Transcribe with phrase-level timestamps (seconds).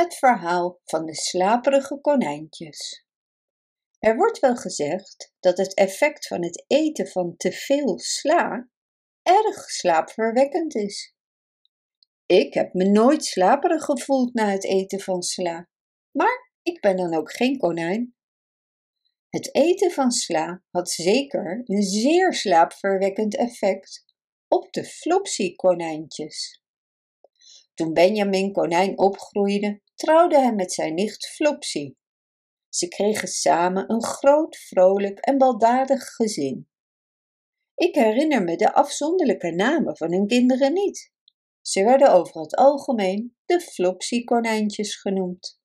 [0.00, 3.06] Het verhaal van de slaperige konijntjes.
[3.98, 8.68] Er wordt wel gezegd dat het effect van het eten van te veel sla
[9.22, 11.14] erg slaapverwekkend is.
[12.26, 15.68] Ik heb me nooit slaperig gevoeld na het eten van sla,
[16.10, 18.14] maar ik ben dan ook geen konijn.
[19.28, 24.04] Het eten van sla had zeker een zeer slaapverwekkend effect
[24.48, 26.62] op de Flopsy-konijntjes.
[27.74, 31.94] Toen Benjamin Konijn opgroeide, trouwde hij met zijn nicht Flopsy.
[32.68, 36.68] Ze kregen samen een groot, vrolijk en baldadig gezin.
[37.74, 41.12] Ik herinner me de afzonderlijke namen van hun kinderen niet.
[41.60, 45.60] Ze werden over het algemeen de Flopsy-konijntjes genoemd.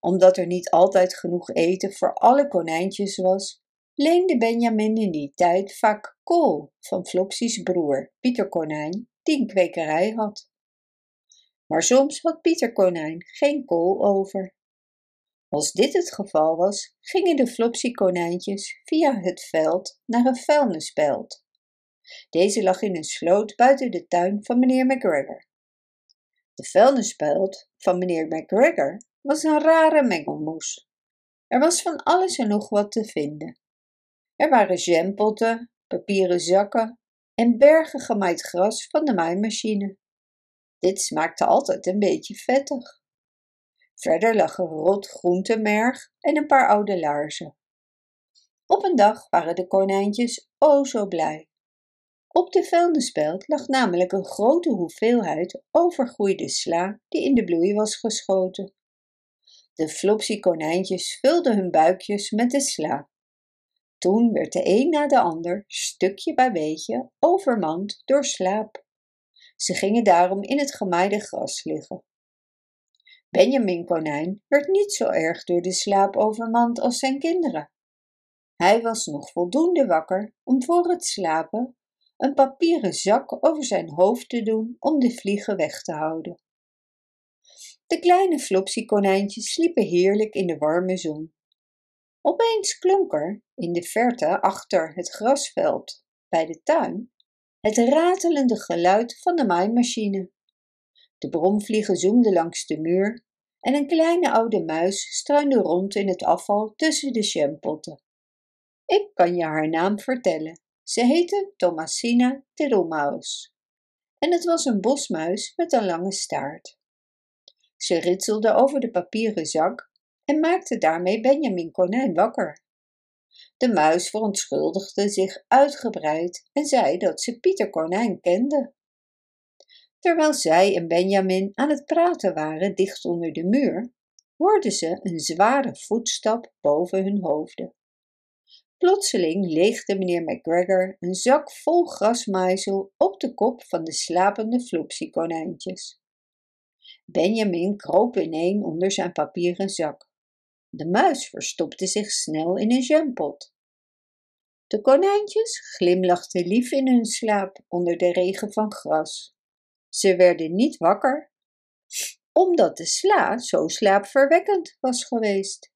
[0.00, 3.62] Omdat er niet altijd genoeg eten voor alle konijntjes was,
[3.94, 10.10] leende Benjamin in die tijd vaak kool van Flopsy's broer, Pieter Konijn, die een kwekerij
[10.10, 10.50] had.
[11.72, 14.54] Maar soms had Pieter Konijn geen kool over.
[15.48, 21.44] Als dit het geval was, gingen de Flopsy-konijntjes via het veld naar een vuilnisbelt.
[22.30, 25.46] Deze lag in een sloot buiten de tuin van meneer McGregor.
[26.54, 30.88] De vuilnisbelt van meneer McGregor was een rare mengelmoes.
[31.46, 33.58] Er was van alles en nog wat te vinden.
[34.36, 36.98] Er waren jampotten, papieren zakken
[37.34, 40.00] en bergen gemaaid gras van de maaimachine.
[40.82, 43.00] Dit smaakte altijd een beetje vettig.
[43.94, 47.56] Verder lag er rot groentemerg en een paar oude laarzen.
[48.66, 51.48] Op een dag waren de konijntjes o zo blij.
[52.28, 57.96] Op de vuilnisbelt lag namelijk een grote hoeveelheid overgroeide sla die in de bloei was
[57.96, 58.74] geschoten.
[59.74, 63.10] De Flopsy konijntjes vulden hun buikjes met de sla.
[63.98, 68.81] Toen werd de een na de ander, stukje bij beetje, overmand door slaap.
[69.62, 72.04] Ze gingen daarom in het gemaaide gras liggen.
[73.30, 77.70] Benjamin Konijn werd niet zo erg door de slaap overmand als zijn kinderen.
[78.56, 81.76] Hij was nog voldoende wakker om voor het slapen
[82.16, 86.42] een papieren zak over zijn hoofd te doen om de vliegen weg te houden.
[87.86, 91.34] De kleine Flopsy-konijntjes sliepen heerlijk in de warme zon.
[92.20, 97.11] Opeens klonk er, in de verte achter het grasveld bij de tuin,
[97.62, 100.30] het ratelende geluid van de maaimachine.
[101.18, 103.24] De bromvliegen zoemden langs de muur
[103.60, 108.02] en een kleine oude muis struinde rond in het afval tussen de jampotten.
[108.86, 110.60] Ik kan je haar naam vertellen.
[110.82, 113.54] Ze heette Thomasina Titelmaus.
[114.18, 116.78] En het was een bosmuis met een lange staart.
[117.76, 119.90] Ze ritselde over de papieren zak
[120.24, 122.61] en maakte daarmee Benjamin Konijn wakker.
[123.62, 128.72] De muis verontschuldigde zich uitgebreid en zei dat ze Pieter Konijn kende.
[129.98, 133.92] Terwijl zij en Benjamin aan het praten waren dicht onder de muur,
[134.36, 137.74] hoorden ze een zware voetstap boven hun hoofden.
[138.76, 146.00] Plotseling leegde meneer McGregor een zak vol grasmaaisel op de kop van de slapende Flopsy-konijntjes.
[147.04, 150.10] Benjamin kroop ineen onder zijn papieren zak.
[150.68, 153.51] De muis verstopte zich snel in een jampot.
[154.72, 159.34] De konijntjes glimlachten lief in hun slaap onder de regen van gras.
[159.88, 161.32] Ze werden niet wakker,
[162.32, 165.72] omdat de sla zo slaapverwekkend was geweest.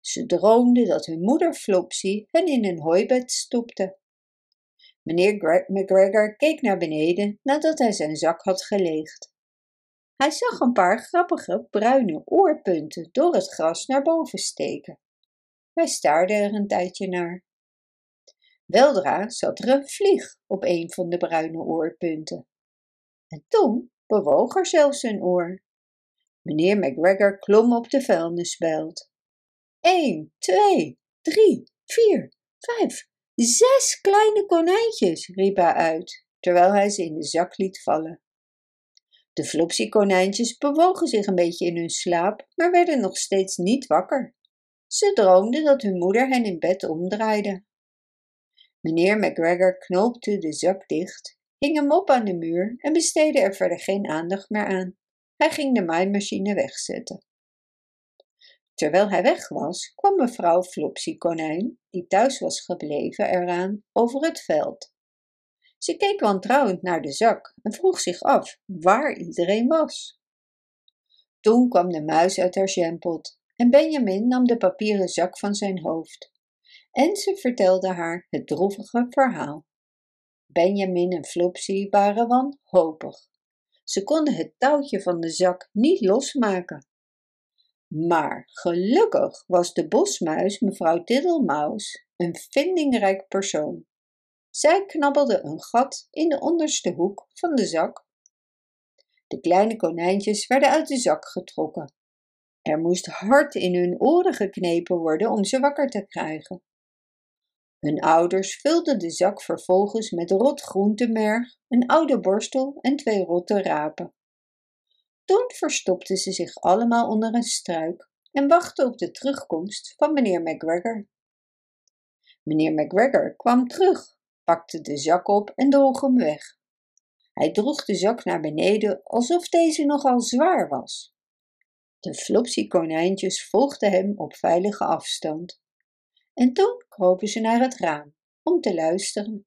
[0.00, 3.98] Ze droomden dat hun moeder Flopsy hen in een hooibed stopte.
[5.02, 9.32] Meneer McGregor keek naar beneden nadat hij zijn zak had geleegd.
[10.16, 14.98] Hij zag een paar grappige bruine oorpunten door het gras naar boven steken.
[15.72, 17.46] Hij staarde er een tijdje naar.
[18.68, 22.46] Weldra zat er een vlieg op een van de bruine oorpunten.
[23.28, 25.62] En toen bewoog er zelfs een oor.
[26.42, 29.10] Meneer McGregor klom op de vuilnisbelt.
[29.80, 37.14] Eén, twee, drie, vier, vijf, zes kleine konijntjes, riep hij uit, terwijl hij ze in
[37.14, 38.22] de zak liet vallen.
[39.32, 44.34] De Flopsy-konijntjes bewogen zich een beetje in hun slaap, maar werden nog steeds niet wakker.
[44.86, 47.66] Ze droomden dat hun moeder hen in bed omdraaide.
[48.88, 53.54] Meneer McGregor knoopte de zak dicht hing hem op aan de muur en besteedde er
[53.54, 54.96] verder geen aandacht meer aan.
[55.36, 57.24] Hij ging de maaimachine wegzetten.
[58.74, 64.40] Terwijl hij weg was, kwam mevrouw Flopsy Konijn, die thuis was gebleven, eraan over het
[64.40, 64.92] veld.
[65.78, 70.20] Ze keek wantrouwend naar de zak en vroeg zich af waar iedereen was.
[71.40, 75.80] Toen kwam de muis uit haar jampot en Benjamin nam de papieren zak van zijn
[75.80, 76.36] hoofd.
[76.98, 79.66] En ze vertelde haar het droevige verhaal.
[80.46, 83.16] Benjamin en Flopsy waren wanhopig.
[83.84, 86.86] Ze konden het touwtje van de zak niet losmaken.
[87.86, 93.84] Maar gelukkig was de bosmuis, mevrouw Diddelmaus, een vindingrijk persoon.
[94.50, 98.06] Zij knabbelde een gat in de onderste hoek van de zak.
[99.26, 101.92] De kleine konijntjes werden uit de zak getrokken.
[102.62, 106.62] Er moest hard in hun oren geknepen worden om ze wakker te krijgen.
[107.78, 113.62] Hun ouders vulden de zak vervolgens met rot groentemerg, een oude borstel en twee rotte
[113.62, 114.14] rapen.
[115.24, 120.42] Toen verstopten ze zich allemaal onder een struik en wachtten op de terugkomst van meneer
[120.42, 121.08] McGregor.
[122.42, 126.56] Meneer McGregor kwam terug, pakte de zak op en droeg hem weg.
[127.32, 131.14] Hij droeg de zak naar beneden alsof deze nogal zwaar was.
[132.00, 135.60] De Flopsy-konijntjes volgden hem op veilige afstand.
[136.34, 139.46] En toen kropen ze naar het raam om te luisteren.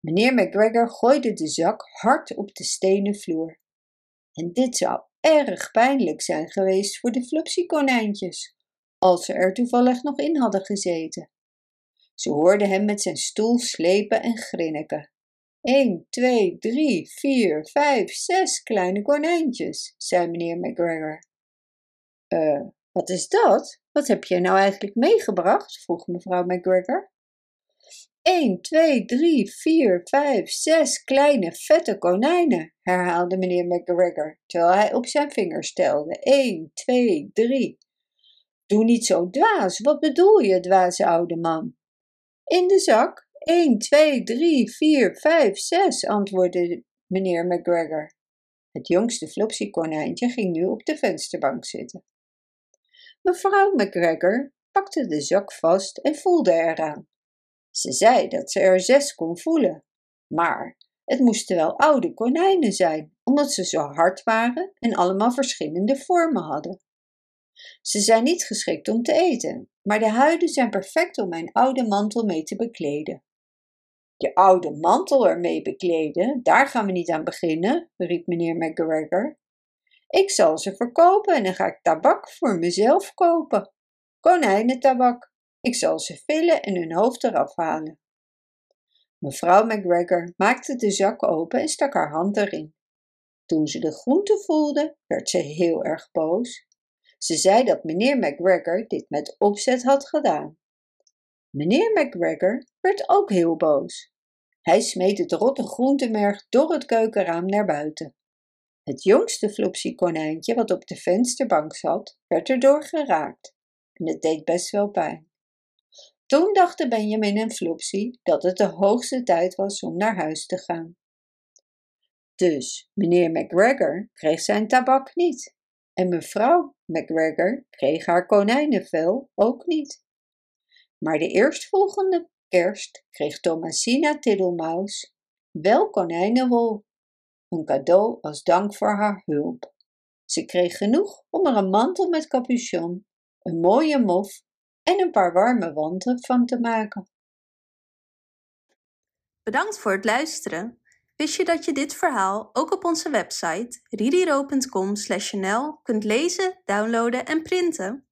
[0.00, 3.60] Meneer McGregor gooide de zak hard op de stenen vloer.
[4.32, 8.54] En dit zou erg pijnlijk zijn geweest voor de Flopsy-konijntjes,
[8.98, 11.30] als ze er toevallig nog in hadden gezeten.
[12.14, 15.12] Ze hoorden hem met zijn stoel slepen en grinniken.
[15.60, 21.24] 1, 2, 3, 4, 5, 6 kleine konijntjes, zei meneer McGregor.
[22.26, 22.60] Eh,
[22.92, 23.79] wat is dat?
[23.92, 25.82] Wat heb je nou eigenlijk meegebracht?
[25.82, 27.10] vroeg mevrouw McGregor.
[28.22, 35.06] 1, 2, 3, 4, 5, 6 kleine vette konijnen, herhaalde meneer McGregor, terwijl hij op
[35.06, 36.18] zijn vingers telde.
[36.18, 37.78] 1, 2, 3.
[38.66, 41.76] Doe niet zo dwaas, wat bedoel je, dwaze oude man?
[42.44, 48.14] In de zak, 1, 2, 3, 4, 5, 6, antwoordde meneer McGregor.
[48.72, 52.04] Het jongste Flopsy-konijntje ging nu op de vensterbank zitten.
[53.22, 57.08] Mevrouw McGregor pakte de zak vast en voelde eraan.
[57.70, 59.84] Ze zei dat ze er zes kon voelen,
[60.26, 65.96] maar het moesten wel oude konijnen zijn, omdat ze zo hard waren en allemaal verschillende
[65.96, 66.80] vormen hadden.
[67.80, 71.86] Ze zijn niet geschikt om te eten, maar de huiden zijn perfect om mijn oude
[71.86, 73.24] mantel mee te bekleden.
[74.16, 79.38] Je oude mantel ermee bekleden, daar gaan we niet aan beginnen, riep meneer McGregor.
[80.10, 83.72] Ik zal ze verkopen en dan ga ik tabak voor mezelf kopen.
[84.20, 85.32] Konijnentabak.
[85.60, 87.98] Ik zal ze villen en hun hoofd eraf halen.
[89.18, 92.74] Mevrouw McGregor maakte de zak open en stak haar hand erin.
[93.46, 96.66] Toen ze de groente voelde, werd ze heel erg boos.
[97.18, 100.58] Ze zei dat meneer McGregor dit met opzet had gedaan.
[101.50, 104.12] Meneer McGregor werd ook heel boos.
[104.60, 108.14] Hij smeet het rotte groentemerg door het keukenraam naar buiten.
[108.90, 113.54] Het jongste Flopsy-konijntje, wat op de vensterbank zat, werd erdoor geraakt
[113.92, 115.30] en het deed best wel pijn.
[116.26, 120.58] Toen dachten Benjamin en Flopsy dat het de hoogste tijd was om naar huis te
[120.58, 120.96] gaan.
[122.34, 125.54] Dus meneer McGregor kreeg zijn tabak niet
[125.92, 130.04] en mevrouw McGregor kreeg haar konijnenvel ook niet.
[130.98, 135.14] Maar de eerstvolgende kerst kreeg Thomasina Tiddelmaus
[135.50, 136.84] wel konijnenwol,
[137.50, 139.72] een cadeau als dank voor haar hulp.
[140.24, 143.06] Ze kreeg genoeg om er een mantel met capuchon,
[143.42, 144.42] een mooie mof
[144.82, 147.10] en een paar warme wanten van te maken.
[149.42, 150.80] Bedankt voor het luisteren.
[151.16, 157.42] Wist je dat je dit verhaal ook op onze website ririro.com/nl kunt lezen, downloaden en
[157.42, 158.09] printen?